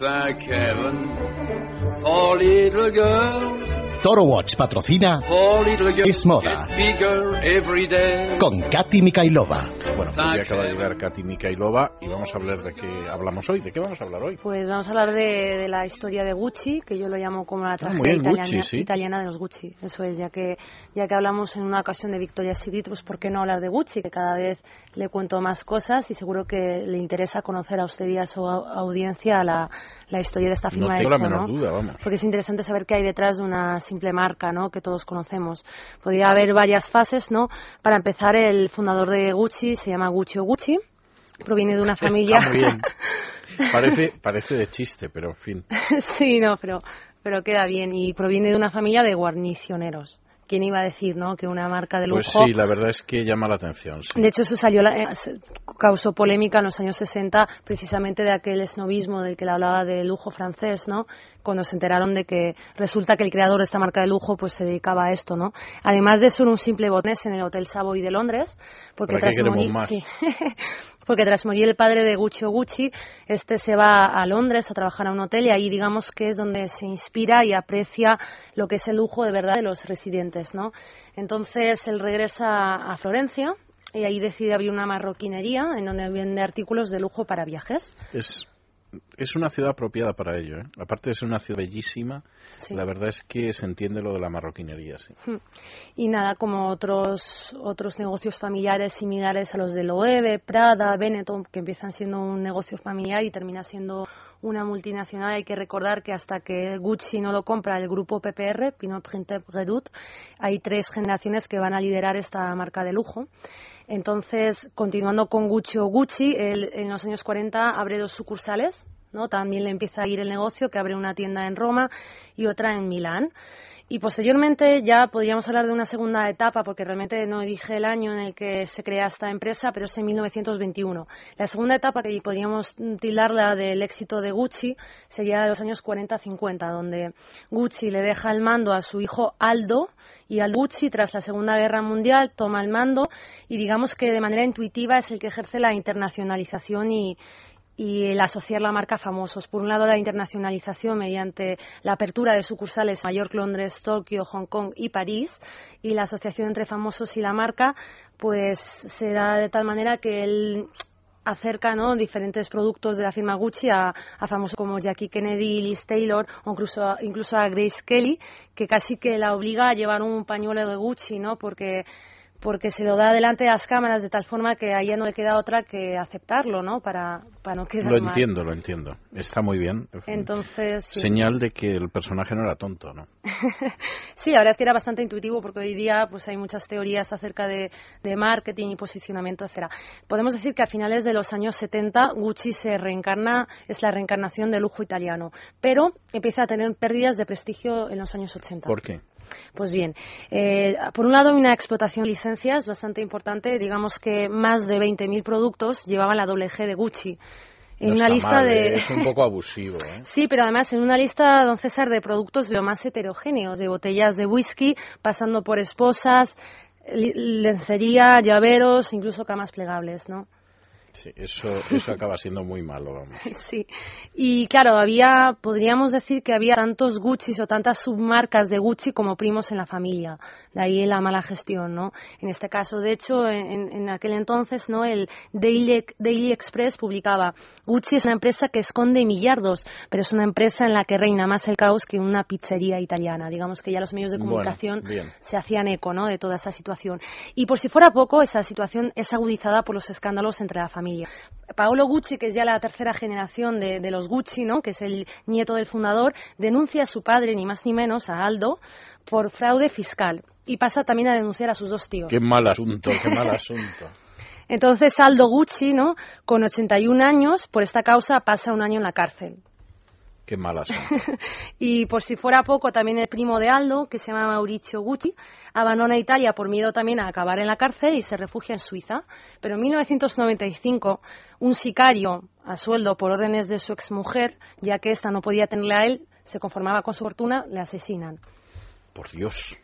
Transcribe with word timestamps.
Thank 0.00 0.40
heaven 0.44 1.14
for 2.00 2.38
little 2.38 2.90
girls, 2.90 3.74
Toro 4.02 4.22
Watch 4.24 4.56
patrocina. 4.56 5.20
Es 6.04 6.24
moda. 6.24 6.66
con 8.38 8.60
Katy 8.62 9.02
Mikailova. 9.02 9.60
Bueno, 9.96 10.12
pues 10.14 10.16
ya 10.16 10.42
acaba 10.42 10.62
de 10.64 10.72
llegar 10.72 10.96
Katy 10.96 11.22
Mikailova 11.22 11.92
y 12.00 12.08
vamos 12.08 12.30
a 12.32 12.38
hablar 12.38 12.62
de 12.62 12.72
qué 12.72 12.88
hablamos 13.10 13.48
hoy. 13.50 13.60
¿De 13.60 13.70
qué 13.70 13.80
vamos 13.80 14.00
a 14.00 14.04
hablar 14.04 14.22
hoy? 14.22 14.38
Pues 14.42 14.66
vamos 14.68 14.86
a 14.86 14.90
hablar 14.90 15.12
de, 15.12 15.58
de 15.58 15.68
la 15.68 15.84
historia 15.84 16.24
de 16.24 16.32
Gucci, 16.32 16.80
que 16.80 16.98
yo 16.98 17.08
lo 17.08 17.16
llamo 17.16 17.44
como 17.44 17.64
la 17.64 17.74
Ah, 17.74 17.76
tragedia 17.76 18.02
bien, 18.02 18.20
italiana, 18.20 18.42
Gucci, 18.48 18.62
sí. 18.62 18.76
italiana 18.78 19.18
de 19.20 19.26
los 19.26 19.36
Gucci. 19.38 19.76
Eso 19.82 20.02
es, 20.04 20.16
ya 20.16 20.30
que 20.30 20.56
ya 20.94 21.06
que 21.06 21.14
hablamos 21.14 21.54
en 21.56 21.62
una 21.64 21.80
ocasión 21.80 22.10
de 22.12 22.18
Victoria's 22.18 22.58
Secret, 22.58 22.88
pues 22.88 23.02
¿por 23.02 23.18
qué 23.18 23.28
no 23.28 23.40
hablar 23.40 23.60
de 23.60 23.68
Gucci? 23.68 24.00
Que 24.02 24.10
cada 24.10 24.36
vez 24.36 24.62
le 24.94 25.08
cuento 25.10 25.40
más 25.40 25.64
cosas 25.64 26.10
y 26.10 26.14
seguro 26.14 26.46
que 26.46 26.84
le 26.86 26.96
interesa 26.98 27.42
conocer 27.42 27.78
a 27.80 27.84
usted 27.84 28.06
y 28.06 28.16
a 28.18 28.26
su 28.26 28.40
au- 28.40 28.66
audiencia 28.66 29.44
la, 29.44 29.68
la 30.08 30.20
historia 30.20 30.48
de 30.48 30.54
esta 30.54 30.68
No 30.68 30.74
firma 30.74 30.94
de 30.94 30.98
tengo 30.98 31.10
la 31.10 31.16
lujo, 31.18 31.28
menor 31.30 31.48
¿no? 31.50 31.58
duda, 31.58 31.70
vamos. 31.72 31.96
Porque 32.02 32.14
es 32.14 32.24
interesante 32.24 32.62
saber 32.62 32.86
qué 32.86 32.94
hay 32.94 33.02
detrás 33.02 33.36
de 33.38 33.44
una 33.44 33.78
simple 33.90 34.12
marca, 34.12 34.52
¿no? 34.52 34.70
Que 34.70 34.80
todos 34.80 35.04
conocemos. 35.04 35.64
Podría 36.02 36.30
haber 36.30 36.54
varias 36.54 36.88
fases, 36.88 37.30
¿no? 37.30 37.48
Para 37.82 37.96
empezar, 37.96 38.36
el 38.36 38.68
fundador 38.68 39.10
de 39.10 39.32
Gucci 39.32 39.74
se 39.74 39.90
llama 39.90 40.08
Guccio 40.08 40.44
Gucci. 40.44 40.78
Proviene 41.44 41.74
de 41.74 41.82
una 41.82 41.96
familia. 41.96 42.38
Está 42.38 42.50
muy 42.50 42.58
bien. 42.58 42.80
Parece, 43.72 44.12
parece 44.22 44.54
de 44.54 44.68
chiste, 44.68 45.10
pero 45.10 45.30
en 45.30 45.36
fin. 45.36 45.64
sí, 45.98 46.38
no, 46.38 46.56
pero, 46.56 46.78
pero 47.22 47.42
queda 47.42 47.66
bien. 47.66 47.94
Y 47.94 48.14
proviene 48.14 48.50
de 48.50 48.56
una 48.56 48.70
familia 48.70 49.02
de 49.02 49.12
guarnicioneros. 49.14 50.20
¿Quién 50.50 50.64
iba 50.64 50.80
a 50.80 50.82
decir, 50.82 51.14
no? 51.14 51.36
Que 51.36 51.46
una 51.46 51.68
marca 51.68 52.00
de 52.00 52.08
lujo. 52.08 52.22
Pues 52.24 52.48
sí, 52.48 52.52
la 52.54 52.66
verdad 52.66 52.88
es 52.88 53.04
que 53.04 53.24
llama 53.24 53.46
la 53.46 53.54
atención. 53.54 54.02
sí. 54.02 54.20
De 54.20 54.26
hecho, 54.26 54.42
eso 54.42 54.56
salió, 54.56 54.82
la- 54.82 54.96
eh, 54.98 55.06
causó 55.78 56.12
polémica 56.12 56.58
en 56.58 56.64
los 56.64 56.80
años 56.80 56.96
60, 56.96 57.46
precisamente 57.62 58.24
de 58.24 58.32
aquel 58.32 58.60
esnovismo 58.60 59.22
del 59.22 59.36
que 59.36 59.44
le 59.44 59.52
hablaba 59.52 59.84
de 59.84 60.02
lujo 60.02 60.32
francés, 60.32 60.88
¿no? 60.88 61.06
Cuando 61.44 61.62
se 61.62 61.76
enteraron 61.76 62.16
de 62.16 62.24
que 62.24 62.56
resulta 62.74 63.16
que 63.16 63.22
el 63.22 63.30
creador 63.30 63.58
de 63.58 63.64
esta 63.64 63.78
marca 63.78 64.00
de 64.00 64.08
lujo, 64.08 64.36
pues 64.36 64.52
se 64.54 64.64
dedicaba 64.64 65.04
a 65.04 65.12
esto, 65.12 65.36
¿no? 65.36 65.52
Además 65.84 66.20
de 66.20 66.30
ser 66.30 66.48
un 66.48 66.58
simple 66.58 66.90
botés 66.90 67.24
en 67.26 67.34
el 67.34 67.42
Hotel 67.42 67.66
Savoy 67.66 68.02
de 68.02 68.10
Londres, 68.10 68.58
porque 68.96 69.14
¿Para 69.20 69.30
qué 69.30 69.36
tras 69.36 69.48
morir, 69.54 69.70
más? 69.72 69.88
sí. 69.88 70.02
porque 71.10 71.24
tras 71.24 71.44
morir 71.44 71.66
el 71.66 71.74
padre 71.74 72.04
de 72.04 72.14
Guccio 72.14 72.50
Gucci, 72.50 72.92
este 73.26 73.58
se 73.58 73.74
va 73.74 74.06
a 74.06 74.24
Londres 74.26 74.70
a 74.70 74.74
trabajar 74.74 75.08
a 75.08 75.10
un 75.10 75.18
hotel 75.18 75.46
y 75.46 75.50
ahí 75.50 75.68
digamos 75.68 76.12
que 76.12 76.28
es 76.28 76.36
donde 76.36 76.68
se 76.68 76.86
inspira 76.86 77.44
y 77.44 77.52
aprecia 77.52 78.16
lo 78.54 78.68
que 78.68 78.76
es 78.76 78.86
el 78.86 78.98
lujo 78.98 79.24
de 79.24 79.32
verdad 79.32 79.56
de 79.56 79.62
los 79.62 79.86
residentes, 79.86 80.54
¿no? 80.54 80.70
Entonces 81.16 81.88
él 81.88 81.98
regresa 81.98 82.76
a 82.76 82.96
Florencia 82.96 83.54
y 83.92 84.04
ahí 84.04 84.20
decide 84.20 84.54
abrir 84.54 84.70
una 84.70 84.86
marroquinería 84.86 85.66
en 85.76 85.84
donde 85.84 86.08
vende 86.10 86.42
artículos 86.42 86.90
de 86.90 87.00
lujo 87.00 87.24
para 87.24 87.44
viajes. 87.44 87.92
Es, 88.12 88.46
es 89.16 89.36
una 89.36 89.50
ciudad 89.50 89.70
apropiada 89.70 90.12
para 90.14 90.36
ello. 90.36 90.58
¿eh? 90.58 90.64
Aparte 90.78 91.10
de 91.10 91.14
ser 91.14 91.28
una 91.28 91.38
ciudad 91.38 91.58
bellísima, 91.58 92.22
Sí. 92.56 92.74
la 92.74 92.84
verdad 92.84 93.08
es 93.08 93.22
que 93.22 93.52
se 93.52 93.64
entiende 93.66 94.02
lo 94.02 94.12
de 94.12 94.20
la 94.20 94.28
marroquinería. 94.28 94.98
Sí. 94.98 95.14
Y 95.96 96.08
nada, 96.08 96.34
como 96.34 96.68
otros, 96.68 97.56
otros 97.60 97.98
negocios 97.98 98.38
familiares 98.38 98.92
similares 98.94 99.54
a 99.54 99.58
los 99.58 99.72
de 99.74 99.84
Loewe, 99.84 100.38
Prada, 100.38 100.96
Benetton, 100.96 101.44
que 101.44 101.60
empiezan 101.60 101.92
siendo 101.92 102.20
un 102.20 102.42
negocio 102.42 102.76
familiar 102.78 103.22
y 103.24 103.30
termina 103.30 103.62
siendo 103.64 104.06
una 104.42 104.64
multinacional. 104.64 105.32
Hay 105.32 105.44
que 105.44 105.56
recordar 105.56 106.02
que 106.02 106.12
hasta 106.12 106.40
que 106.40 106.76
Gucci 106.78 107.20
no 107.20 107.32
lo 107.32 107.42
compra 107.42 107.78
el 107.78 107.88
grupo 107.88 108.20
PPR, 108.20 108.72
Pinot 108.78 109.06
Printemps 109.08 109.46
Redoute, 109.48 109.90
hay 110.38 110.58
tres 110.58 110.90
generaciones 110.90 111.48
que 111.48 111.58
van 111.58 111.74
a 111.74 111.80
liderar 111.80 112.16
esta 112.16 112.54
marca 112.54 112.84
de 112.84 112.92
lujo. 112.92 113.26
Entonces, 113.86 114.70
continuando 114.74 115.26
con 115.26 115.48
Gucci 115.48 115.78
o 115.78 115.86
Gucci, 115.86 116.34
en 116.36 116.88
los 116.88 117.04
años 117.04 117.24
40 117.24 117.70
abre 117.70 117.98
dos 117.98 118.12
sucursales, 118.12 118.86
¿no? 119.12 119.28
También 119.28 119.64
le 119.64 119.70
empieza 119.70 120.02
a 120.02 120.08
ir 120.08 120.20
el 120.20 120.28
negocio, 120.28 120.70
que 120.70 120.78
abre 120.78 120.94
una 120.94 121.14
tienda 121.14 121.46
en 121.46 121.56
Roma 121.56 121.90
y 122.36 122.46
otra 122.46 122.76
en 122.76 122.88
Milán. 122.88 123.32
Y 123.92 123.98
posteriormente 123.98 124.84
ya 124.84 125.08
podríamos 125.08 125.48
hablar 125.48 125.66
de 125.66 125.72
una 125.72 125.84
segunda 125.84 126.28
etapa, 126.30 126.62
porque 126.62 126.84
realmente 126.84 127.26
no 127.26 127.40
dije 127.40 127.76
el 127.76 127.84
año 127.84 128.12
en 128.12 128.20
el 128.20 128.34
que 128.36 128.64
se 128.68 128.84
crea 128.84 129.06
esta 129.06 129.28
empresa, 129.30 129.72
pero 129.72 129.86
es 129.86 129.98
en 129.98 130.06
1921. 130.06 131.08
La 131.36 131.48
segunda 131.48 131.74
etapa, 131.74 132.00
que 132.00 132.20
podríamos 132.22 132.76
tildarla 133.00 133.56
del 133.56 133.82
éxito 133.82 134.20
de 134.20 134.30
Gucci, 134.30 134.76
sería 135.08 135.42
de 135.42 135.48
los 135.48 135.60
años 135.60 135.82
40-50, 135.82 136.70
donde 136.70 137.14
Gucci 137.50 137.90
le 137.90 138.00
deja 138.00 138.30
el 138.30 138.42
mando 138.42 138.72
a 138.72 138.82
su 138.82 139.00
hijo 139.00 139.34
Aldo, 139.40 139.88
y 140.28 140.38
Aldo 140.38 140.58
Gucci, 140.60 140.88
tras 140.88 141.12
la 141.12 141.20
Segunda 141.20 141.58
Guerra 141.58 141.82
Mundial, 141.82 142.30
toma 142.36 142.62
el 142.62 142.68
mando 142.68 143.08
y 143.48 143.56
digamos 143.56 143.96
que 143.96 144.12
de 144.12 144.20
manera 144.20 144.44
intuitiva 144.44 144.98
es 144.98 145.10
el 145.10 145.18
que 145.18 145.26
ejerce 145.26 145.58
la 145.58 145.74
internacionalización 145.74 146.92
y, 146.92 147.18
y 147.80 148.04
el 148.04 148.20
asociar 148.20 148.60
la 148.60 148.72
marca 148.72 148.96
a 148.96 148.98
famosos. 148.98 149.48
Por 149.48 149.62
un 149.62 149.68
lado, 149.70 149.86
la 149.86 149.96
internacionalización 149.96 150.98
mediante 150.98 151.56
la 151.82 151.92
apertura 151.92 152.34
de 152.34 152.42
sucursales 152.42 153.02
en 153.06 153.14
York, 153.14 153.32
Londres, 153.32 153.80
Tokio, 153.82 154.26
Hong 154.26 154.44
Kong 154.44 154.74
y 154.76 154.90
París, 154.90 155.40
y 155.80 155.94
la 155.94 156.02
asociación 156.02 156.48
entre 156.48 156.66
famosos 156.66 157.16
y 157.16 157.22
la 157.22 157.32
marca, 157.32 157.74
pues 158.18 158.60
se 158.60 159.12
da 159.12 159.36
de 159.36 159.48
tal 159.48 159.64
manera 159.64 159.96
que 159.96 160.24
él 160.24 160.66
acerca 161.24 161.74
¿no? 161.74 161.96
diferentes 161.96 162.50
productos 162.50 162.98
de 162.98 163.04
la 163.04 163.12
firma 163.12 163.34
Gucci 163.34 163.70
a, 163.70 163.94
a 164.18 164.26
famosos 164.26 164.56
como 164.56 164.78
Jackie 164.78 165.08
Kennedy, 165.08 165.62
Liz 165.62 165.86
Taylor 165.86 166.26
o 166.44 166.50
incluso, 166.50 166.96
incluso 167.00 167.38
a 167.38 167.48
Grace 167.48 167.80
Kelly, 167.86 168.20
que 168.54 168.66
casi 168.66 168.98
que 168.98 169.16
la 169.16 169.34
obliga 169.34 169.70
a 169.70 169.74
llevar 169.74 170.02
un 170.02 170.26
pañuelo 170.26 170.68
de 170.68 170.76
Gucci, 170.76 171.18
¿no? 171.18 171.36
porque 171.36 171.86
porque 172.40 172.70
se 172.70 172.84
lo 172.84 172.96
da 172.96 173.12
delante 173.12 173.44
de 173.44 173.50
las 173.50 173.66
cámaras 173.66 174.02
de 174.02 174.08
tal 174.08 174.24
forma 174.24 174.56
que 174.56 174.74
a 174.74 174.80
ella 174.80 174.96
no 174.96 175.04
le 175.04 175.12
queda 175.12 175.36
otra 175.36 175.62
que 175.62 175.96
aceptarlo, 175.98 176.62
¿no? 176.62 176.80
Para, 176.80 177.22
para 177.42 177.56
no 177.56 177.66
quedar 177.66 177.92
Lo 177.92 177.98
mal. 177.98 178.08
entiendo, 178.08 178.42
lo 178.42 178.52
entiendo. 178.52 178.96
Está 179.14 179.42
muy 179.42 179.58
bien. 179.58 179.88
Entonces, 180.06 180.86
sí. 180.86 181.00
Señal 181.00 181.38
de 181.38 181.50
que 181.50 181.72
el 181.72 181.90
personaje 181.90 182.34
no 182.34 182.42
era 182.42 182.56
tonto, 182.56 182.92
¿no? 182.92 183.04
Sí, 184.14 184.32
la 184.32 184.40
verdad 184.40 184.50
es 184.50 184.56
que 184.58 184.64
era 184.64 184.74
bastante 184.74 185.02
intuitivo 185.02 185.40
porque 185.40 185.60
hoy 185.60 185.74
día 185.74 186.06
pues 186.10 186.28
hay 186.28 186.36
muchas 186.36 186.68
teorías 186.68 187.10
acerca 187.10 187.46
de, 187.46 187.70
de 188.02 188.16
marketing 188.16 188.68
y 188.68 188.76
posicionamiento, 188.76 189.44
etcétera. 189.46 189.70
Podemos 190.08 190.34
decir 190.34 190.52
que 190.52 190.62
a 190.62 190.66
finales 190.66 191.04
de 191.04 191.14
los 191.14 191.32
años 191.32 191.56
70 191.56 192.12
Gucci 192.16 192.52
se 192.52 192.76
reencarna, 192.76 193.48
es 193.66 193.82
la 193.82 193.90
reencarnación 193.90 194.50
del 194.50 194.62
lujo 194.62 194.82
italiano, 194.82 195.32
pero 195.62 195.92
empieza 196.12 196.42
a 196.42 196.46
tener 196.46 196.74
pérdidas 196.74 197.16
de 197.16 197.24
prestigio 197.24 197.88
en 197.88 197.98
los 197.98 198.14
años 198.14 198.36
80. 198.36 198.66
¿Por 198.66 198.82
qué? 198.82 199.00
Pues 199.54 199.72
bien, 199.72 199.94
eh, 200.30 200.76
por 200.94 201.06
un 201.06 201.12
lado, 201.12 201.34
una 201.34 201.52
explotación 201.52 202.04
de 202.04 202.10
licencias 202.10 202.66
bastante 202.66 203.00
importante. 203.00 203.58
Digamos 203.58 203.98
que 203.98 204.28
más 204.28 204.66
de 204.66 204.78
20.000 204.78 205.22
productos 205.22 205.84
llevaban 205.86 206.16
la 206.16 206.26
doble 206.26 206.48
G 206.48 206.66
de 206.66 206.74
Gucci. 206.74 207.18
En 207.78 207.88
No 207.88 207.94
una 207.94 208.04
está 208.04 208.14
lista 208.14 208.30
mal, 208.30 208.46
de. 208.46 208.68
¿eh? 208.68 208.74
Es 208.74 208.90
un 208.90 209.02
poco 209.02 209.22
abusivo, 209.24 209.78
¿eh? 209.78 210.00
Sí, 210.02 210.28
pero 210.28 210.42
además 210.42 210.72
en 210.72 210.82
una 210.82 210.98
lista, 210.98 211.44
don 211.44 211.56
César, 211.56 211.88
de 211.88 212.02
productos 212.02 212.48
de 212.48 212.56
lo 212.56 212.62
más 212.62 212.84
heterogéneos, 212.84 213.58
de 213.58 213.68
botellas 213.68 214.16
de 214.16 214.26
whisky, 214.26 214.76
pasando 215.00 215.42
por 215.42 215.58
esposas, 215.58 216.36
lencería, 216.86 218.20
llaveros, 218.20 218.92
incluso 218.92 219.24
camas 219.24 219.52
plegables, 219.52 220.08
¿no? 220.08 220.26
Sí, 220.92 221.12
eso, 221.16 221.48
eso 221.70 221.92
acaba 221.92 222.16
siendo 222.16 222.42
muy 222.44 222.62
malo, 222.62 222.94
vamos. 222.94 223.20
Sí. 223.32 223.66
Y 224.14 224.46
claro, 224.48 224.76
había, 224.76 225.36
podríamos 225.40 225.92
decir 225.92 226.22
que 226.22 226.34
había 226.34 226.56
tantos 226.56 226.98
Gucci 226.98 227.32
o 227.40 227.46
tantas 227.46 227.78
submarcas 227.80 228.48
de 228.50 228.58
Gucci 228.58 228.92
como 228.92 229.16
primos 229.16 229.50
en 229.52 229.58
la 229.58 229.66
familia. 229.66 230.18
De 230.52 230.62
ahí 230.62 230.84
la 230.86 231.00
mala 231.00 231.22
gestión, 231.22 231.74
¿no? 231.74 231.92
En 232.20 232.28
este 232.28 232.48
caso, 232.48 232.78
de 232.78 232.92
hecho, 232.92 233.26
en, 233.28 233.72
en 233.72 233.88
aquel 233.88 234.12
entonces, 234.12 234.68
¿no? 234.68 234.84
El 234.84 235.08
Daily, 235.32 235.84
Daily 235.98 236.32
Express 236.32 236.76
publicaba 236.76 237.34
Gucci 237.66 237.96
es 237.96 238.04
una 238.04 238.14
empresa 238.14 238.48
que 238.48 238.58
esconde 238.58 239.04
millardos, 239.04 239.64
pero 239.90 240.00
es 240.00 240.12
una 240.12 240.24
empresa 240.24 240.66
en 240.66 240.74
la 240.74 240.84
que 240.84 240.98
reina 240.98 241.26
más 241.26 241.46
el 241.46 241.56
caos 241.56 241.86
que 241.86 241.98
una 242.00 242.24
pizzería 242.24 242.80
italiana. 242.80 243.30
Digamos 243.30 243.62
que 243.62 243.70
ya 243.70 243.80
los 243.80 243.94
medios 243.94 244.10
de 244.10 244.18
Bueno, 244.18 244.32
comunicación 244.32 244.82
bien. 244.82 245.06
se 245.20 245.36
hacían 245.36 245.68
eco, 245.68 245.92
¿no? 245.92 246.06
De 246.06 246.18
toda 246.18 246.34
esa 246.34 246.50
situación. 246.50 247.00
Y 247.36 247.46
por 247.46 247.58
si 247.58 247.68
fuera 247.68 247.90
poco, 247.90 248.22
esa 248.22 248.42
situación 248.42 248.92
es 248.96 249.12
agudizada 249.12 249.62
por 249.62 249.74
los 249.74 249.88
escándalos 249.88 250.40
entre 250.40 250.60
la 250.60 250.68
familia. 250.68 250.79
Paolo 251.56 251.86
Gucci, 251.86 252.18
que 252.18 252.26
es 252.26 252.34
ya 252.34 252.44
la 252.44 252.60
tercera 252.60 252.92
generación 252.92 253.60
de, 253.60 253.80
de 253.80 253.90
los 253.90 254.08
Gucci, 254.08 254.44
¿no? 254.44 254.62
que 254.62 254.70
es 254.70 254.82
el 254.82 255.06
nieto 255.26 255.54
del 255.54 255.66
fundador, 255.66 256.14
denuncia 256.38 256.84
a 256.84 256.86
su 256.86 257.02
padre, 257.02 257.34
ni 257.34 257.44
más 257.46 257.66
ni 257.66 257.72
menos, 257.72 258.08
a 258.08 258.24
Aldo, 258.24 258.58
por 259.08 259.30
fraude 259.30 259.68
fiscal. 259.68 260.22
Y 260.46 260.56
pasa 260.56 260.84
también 260.84 261.08
a 261.08 261.14
denunciar 261.14 261.50
a 261.50 261.54
sus 261.54 261.68
dos 261.68 261.88
tíos. 261.88 262.08
Qué 262.08 262.20
mal 262.20 262.46
asunto, 262.46 262.90
qué 263.02 263.10
mal 263.10 263.30
asunto. 263.34 263.86
Entonces 264.48 264.98
Aldo 264.98 265.28
Gucci, 265.28 265.72
¿no? 265.72 265.94
con 266.24 266.42
81 266.42 267.04
años, 267.04 267.46
por 267.48 267.62
esta 267.62 267.82
causa 267.82 268.20
pasa 268.20 268.52
un 268.52 268.62
año 268.62 268.78
en 268.78 268.82
la 268.82 268.92
cárcel. 268.92 269.36
Qué 270.30 270.36
mal 270.36 270.56
asunto. 270.58 270.80
Y 271.58 271.86
por 271.86 272.04
si 272.04 272.14
fuera 272.14 272.44
poco, 272.44 272.70
también 272.70 272.98
el 272.98 273.08
primo 273.08 273.40
de 273.40 273.48
Aldo, 273.48 273.88
que 273.88 273.98
se 273.98 274.12
llama 274.12 274.28
Mauricio 274.28 274.80
Gucci, 274.80 275.12
abandona 275.52 275.98
Italia 275.98 276.34
por 276.34 276.48
miedo 276.48 276.72
también 276.72 277.00
a 277.00 277.08
acabar 277.08 277.40
en 277.40 277.48
la 277.48 277.56
cárcel 277.56 277.94
y 277.94 278.02
se 278.02 278.16
refugia 278.16 278.52
en 278.52 278.60
Suiza. 278.60 279.02
Pero 279.40 279.56
en 279.56 279.62
1995, 279.62 281.00
un 281.40 281.52
sicario 281.52 282.28
a 282.44 282.56
sueldo 282.56 282.96
por 282.96 283.10
órdenes 283.10 283.48
de 283.48 283.58
su 283.58 283.72
exmujer, 283.72 284.38
ya 284.60 284.78
que 284.78 284.92
ésta 284.92 285.10
no 285.10 285.20
podía 285.20 285.48
tenerle 285.48 285.74
a 285.74 285.86
él, 285.86 286.06
se 286.22 286.38
conformaba 286.38 286.82
con 286.82 286.94
su 286.94 287.02
fortuna, 287.02 287.44
le 287.50 287.58
asesinan. 287.58 288.20
Por 288.92 289.10
Dios. 289.10 289.58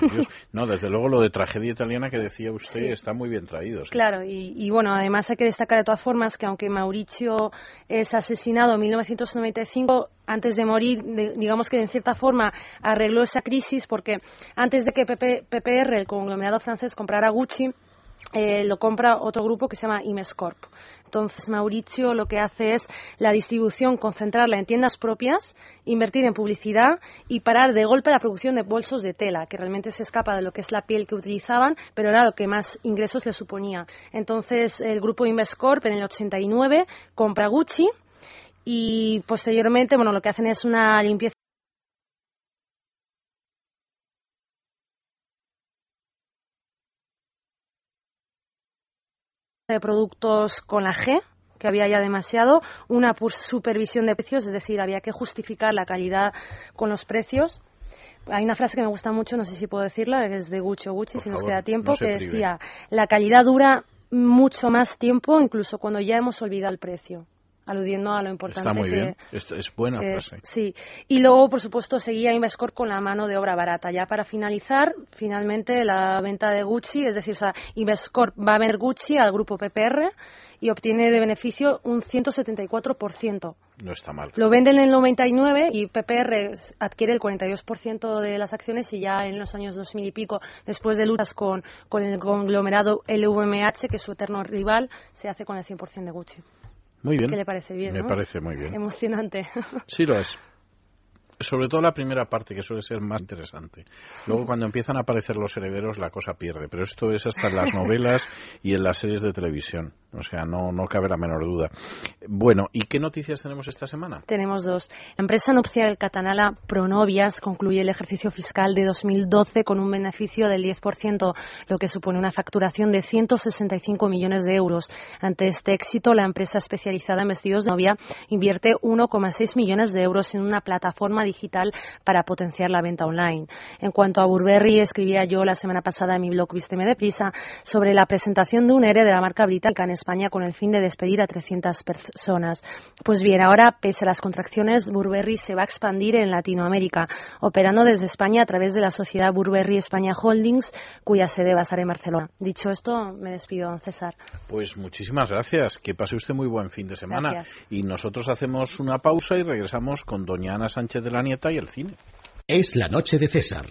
Por 0.00 0.12
Dios. 0.12 0.28
No, 0.52 0.66
desde 0.66 0.88
luego 0.88 1.08
lo 1.08 1.20
de 1.20 1.30
tragedia 1.30 1.72
italiana 1.72 2.08
que 2.10 2.18
decía 2.18 2.52
usted 2.52 2.80
Sí. 2.80 2.86
está 2.92 3.12
muy 3.12 3.28
bien 3.28 3.44
traído. 3.46 3.84
sí. 3.84 3.90
Claro, 3.90 4.22
y, 4.22 4.54
y 4.56 4.70
bueno, 4.70 4.92
además 4.94 5.28
hay 5.30 5.36
que 5.36 5.44
destacar 5.44 5.78
de 5.78 5.84
todas 5.84 6.00
formas 6.00 6.38
que 6.38 6.46
aunque 6.46 6.70
Mauricio 6.70 7.50
es 7.88 8.14
asesinado 8.14 8.74
en 8.74 8.80
1995, 8.80 10.08
antes 10.26 10.56
de 10.56 10.64
morir, 10.64 11.02
de- 11.02 11.34
digamos 11.36 11.68
que 11.68 11.80
en 11.80 11.88
cierta 11.88 12.14
forma 12.14 12.52
arregló 12.82 13.22
esa 13.22 13.42
crisis 13.42 13.86
porque 13.86 14.18
antes 14.56 14.84
de 14.84 14.92
que 14.92 15.04
PP 15.06 15.44
PPR, 15.48 15.98
el 15.98 16.06
conglomerado 16.06 16.60
francés, 16.60 16.94
comprara 16.94 17.30
Gucci, 17.30 17.70
eh, 18.32 18.64
lo 18.64 18.78
compra 18.78 19.18
otro 19.18 19.44
grupo 19.44 19.68
que 19.68 19.76
se 19.76 19.86
llama 19.86 20.02
Imescorp. 20.02 20.58
Entonces 21.04 21.48
Mauricio 21.48 22.12
lo 22.12 22.26
que 22.26 22.40
hace 22.40 22.74
es 22.74 22.88
la 23.18 23.30
distribución, 23.30 23.96
concentrarla 23.96 24.58
en 24.58 24.66
tiendas 24.66 24.96
propias, 24.96 25.54
invertir 25.84 26.24
en 26.24 26.34
publicidad 26.34 26.98
y 27.28 27.40
parar 27.40 27.72
de 27.72 27.84
golpe 27.84 28.10
la 28.10 28.18
producción 28.18 28.56
de 28.56 28.62
bolsos 28.62 29.02
de 29.02 29.14
tela, 29.14 29.46
que 29.46 29.56
realmente 29.56 29.92
se 29.92 30.02
escapa 30.02 30.34
de 30.34 30.42
lo 30.42 30.50
que 30.50 30.60
es 30.60 30.72
la 30.72 30.82
piel 30.82 31.06
que 31.06 31.14
utilizaban, 31.14 31.76
pero 31.94 32.08
era 32.08 32.24
lo 32.24 32.32
que 32.32 32.48
más 32.48 32.80
ingresos 32.82 33.24
le 33.26 33.32
suponía. 33.32 33.86
Entonces 34.12 34.80
el 34.80 35.00
grupo 35.00 35.24
Imescorp 35.24 35.86
en 35.86 35.92
el 35.92 36.02
89 36.02 36.86
compra 37.14 37.46
Gucci 37.46 37.88
y 38.64 39.20
posteriormente, 39.20 39.96
bueno, 39.96 40.10
lo 40.10 40.20
que 40.20 40.30
hacen 40.30 40.46
es 40.46 40.64
una 40.64 41.00
limpieza 41.02 41.34
de 49.74 49.80
productos 49.80 50.60
con 50.62 50.84
la 50.84 50.92
G, 50.92 51.20
que 51.58 51.68
había 51.68 51.86
ya 51.88 52.00
demasiado, 52.00 52.62
una 52.88 53.14
supervisión 53.30 54.06
de 54.06 54.16
precios, 54.16 54.46
es 54.46 54.52
decir, 54.52 54.80
había 54.80 55.00
que 55.00 55.12
justificar 55.12 55.72
la 55.74 55.84
calidad 55.84 56.32
con 56.74 56.88
los 56.90 57.04
precios. 57.04 57.60
Hay 58.26 58.44
una 58.44 58.54
frase 58.54 58.76
que 58.76 58.82
me 58.82 58.88
gusta 58.88 59.12
mucho, 59.12 59.36
no 59.36 59.44
sé 59.44 59.54
si 59.54 59.66
puedo 59.66 59.84
decirla, 59.84 60.28
que 60.28 60.36
es 60.36 60.50
de 60.50 60.60
Gucci 60.60 60.88
o 60.88 60.92
Gucci, 60.92 61.14
Por 61.14 61.22
si 61.22 61.30
nos 61.30 61.42
queda 61.42 61.62
tiempo, 61.62 61.92
no 61.92 61.96
que 61.98 62.16
prive. 62.16 62.24
decía, 62.30 62.58
la 62.90 63.06
calidad 63.06 63.44
dura 63.44 63.84
mucho 64.10 64.68
más 64.70 64.96
tiempo, 64.98 65.40
incluso 65.40 65.78
cuando 65.78 66.00
ya 66.00 66.16
hemos 66.16 66.40
olvidado 66.42 66.72
el 66.72 66.78
precio, 66.78 67.26
aludiendo 67.66 68.12
a 68.12 68.22
lo 68.22 68.30
importante 68.30 68.68
Está 68.68 68.78
muy 68.80 68.90
que, 68.90 68.94
bien. 68.96 69.16
Es, 69.32 69.50
es 69.52 69.74
buena 69.74 70.00
que 70.00 70.12
frase. 70.12 70.36
es- 70.36 70.48
sí. 70.48 70.74
Y 71.08 71.20
luego, 71.20 71.48
por 71.48 71.60
supuesto, 71.60 71.98
seguía 71.98 72.32
Invescor 72.32 72.72
con 72.72 72.88
la 72.88 73.00
mano 73.00 73.26
de 73.26 73.36
obra 73.36 73.54
barata. 73.54 73.90
Ya 73.90 74.06
para 74.06 74.24
finalizar, 74.24 74.94
finalmente 75.12 75.84
la 75.84 76.20
venta 76.20 76.50
de 76.50 76.62
Gucci, 76.62 77.04
es 77.06 77.14
decir, 77.14 77.32
o 77.32 77.36
sea, 77.36 77.54
Invescor 77.74 78.32
va 78.38 78.56
a 78.56 78.58
vender 78.58 78.78
Gucci 78.78 79.16
al 79.18 79.32
grupo 79.32 79.56
PPR 79.58 80.10
y 80.60 80.70
obtiene 80.70 81.10
de 81.10 81.20
beneficio 81.20 81.80
un 81.84 82.00
174%. 82.00 83.54
No 83.82 83.92
está 83.92 84.12
mal. 84.12 84.30
Lo 84.36 84.48
venden 84.50 84.76
en 84.78 84.84
el 84.84 84.90
99 84.92 85.68
y 85.72 85.86
PPR 85.88 86.54
adquiere 86.78 87.12
el 87.12 87.20
42% 87.20 88.20
de 88.20 88.38
las 88.38 88.52
acciones 88.54 88.92
y 88.92 89.00
ya 89.00 89.26
en 89.26 89.38
los 89.38 89.54
años 89.54 89.74
2000 89.74 90.06
y 90.06 90.12
pico, 90.12 90.40
después 90.64 90.96
de 90.96 91.06
luchas 91.06 91.34
con, 91.34 91.62
con 91.88 92.02
el 92.04 92.18
conglomerado 92.18 93.02
LVMH, 93.08 93.88
que 93.90 93.96
es 93.96 94.02
su 94.02 94.12
eterno 94.12 94.42
rival, 94.44 94.90
se 95.12 95.28
hace 95.28 95.44
con 95.44 95.56
el 95.58 95.64
100% 95.64 96.04
de 96.04 96.10
Gucci. 96.12 96.42
Muy 97.04 97.18
bien. 97.18 97.28
¿Qué 97.30 97.36
le 97.36 97.44
parece 97.44 97.74
bien? 97.76 97.92
Me 97.92 98.00
no? 98.00 98.08
parece 98.08 98.40
muy 98.40 98.56
bien. 98.56 98.74
Emocionante. 98.74 99.46
Sí 99.86 100.04
lo 100.04 100.18
es. 100.18 100.36
Sobre 101.38 101.68
todo 101.68 101.82
la 101.82 101.92
primera 101.92 102.24
parte, 102.24 102.54
que 102.54 102.62
suele 102.62 102.80
ser 102.80 103.00
más 103.00 103.20
interesante. 103.20 103.84
Luego, 104.26 104.46
cuando 104.46 104.64
empiezan 104.64 104.96
a 104.96 105.00
aparecer 105.00 105.36
los 105.36 105.54
herederos, 105.56 105.98
la 105.98 106.08
cosa 106.08 106.32
pierde. 106.34 106.68
Pero 106.68 106.84
esto 106.84 107.10
es 107.10 107.26
hasta 107.26 107.48
en 107.48 107.56
las 107.56 107.74
novelas 107.74 108.26
y 108.62 108.72
en 108.72 108.82
las 108.82 108.98
series 108.98 109.20
de 109.20 109.32
televisión. 109.32 109.92
O 110.16 110.22
sea, 110.22 110.44
no, 110.44 110.72
no 110.72 110.86
cabe 110.86 111.08
la 111.08 111.16
menor 111.16 111.44
duda. 111.44 111.70
Bueno, 112.28 112.68
¿y 112.72 112.82
qué 112.82 113.00
noticias 113.00 113.42
tenemos 113.42 113.68
esta 113.68 113.86
semana? 113.86 114.22
Tenemos 114.26 114.64
dos. 114.64 114.90
La 115.16 115.22
empresa 115.22 115.52
nupcial 115.52 115.98
catalana 115.98 116.56
Pronovias 116.66 117.40
concluye 117.40 117.80
el 117.80 117.88
ejercicio 117.88 118.30
fiscal 118.30 118.74
de 118.74 118.84
2012 118.84 119.64
con 119.64 119.80
un 119.80 119.90
beneficio 119.90 120.48
del 120.48 120.62
10%, 120.62 121.34
lo 121.68 121.78
que 121.78 121.88
supone 121.88 122.18
una 122.18 122.30
facturación 122.30 122.92
de 122.92 123.02
165 123.02 124.08
millones 124.08 124.44
de 124.44 124.54
euros. 124.54 124.88
Ante 125.20 125.48
este 125.48 125.72
éxito, 125.72 126.14
la 126.14 126.24
empresa 126.24 126.58
especializada 126.58 127.22
en 127.22 127.28
vestidos 127.28 127.64
de 127.64 127.70
novia 127.70 127.96
invierte 128.28 128.74
1,6 128.76 129.56
millones 129.56 129.92
de 129.92 130.02
euros 130.02 130.34
en 130.34 130.42
una 130.42 130.60
plataforma 130.60 131.24
digital 131.24 131.72
para 132.04 132.22
potenciar 132.22 132.70
la 132.70 132.82
venta 132.82 133.06
online. 133.06 133.46
En 133.80 133.90
cuanto 133.90 134.20
a 134.20 134.26
Burberry, 134.26 134.80
escribía 134.80 135.24
yo 135.24 135.44
la 135.44 135.54
semana 135.54 135.82
pasada 135.82 136.16
en 136.16 136.22
mi 136.22 136.30
blog 136.30 136.52
Vísteme 136.52 136.86
Deprisa 136.86 137.32
sobre 137.62 137.94
la 137.94 138.06
presentación 138.06 138.66
de 138.66 138.74
un 138.74 138.84
ERE 138.84 139.04
de 139.04 139.10
la 139.10 139.20
marca 139.20 139.46
británica 139.46 139.84
en 139.84 139.90
España 140.04 140.28
con 140.28 140.42
el 140.42 140.52
fin 140.52 140.70
de 140.70 140.82
despedir 140.82 141.22
a 141.22 141.26
300 141.26 141.82
personas. 141.82 142.62
Pues 143.02 143.22
bien, 143.22 143.40
ahora, 143.40 143.78
pese 143.80 144.04
a 144.04 144.08
las 144.08 144.20
contracciones, 144.20 144.90
Burberry 144.90 145.38
se 145.38 145.54
va 145.54 145.62
a 145.62 145.64
expandir 145.64 146.14
en 146.14 146.30
Latinoamérica, 146.30 147.08
operando 147.40 147.84
desde 147.84 148.04
España 148.04 148.42
a 148.42 148.44
través 148.44 148.74
de 148.74 148.82
la 148.82 148.90
sociedad 148.90 149.32
Burberry 149.32 149.78
España 149.78 150.12
Holdings, 150.12 150.74
cuya 151.04 151.26
sede 151.26 151.54
va 151.54 151.60
a 151.60 151.62
estar 151.62 151.80
en 151.80 151.88
Barcelona. 151.88 152.28
Dicho 152.38 152.68
esto, 152.68 153.14
me 153.14 153.30
despido, 153.30 153.70
don 153.70 153.80
César. 153.80 154.14
Pues 154.46 154.76
muchísimas 154.76 155.30
gracias. 155.30 155.78
Que 155.78 155.94
pase 155.94 156.16
usted 156.16 156.34
muy 156.34 156.48
buen 156.48 156.68
fin 156.68 156.86
de 156.86 156.96
semana. 156.96 157.30
Gracias. 157.30 157.56
Y 157.70 157.80
nosotros 157.80 158.28
hacemos 158.28 158.78
una 158.80 158.98
pausa 158.98 159.36
y 159.36 159.42
regresamos 159.42 160.04
con 160.04 160.26
doña 160.26 160.54
Ana 160.54 160.68
Sánchez 160.68 161.02
de 161.02 161.10
la 161.12 161.22
Nieta 161.22 161.50
y 161.50 161.56
el 161.56 161.68
cine. 161.68 161.96
Es 162.46 162.76
la 162.76 162.88
noche 162.88 163.16
de 163.16 163.26
César. 163.26 163.64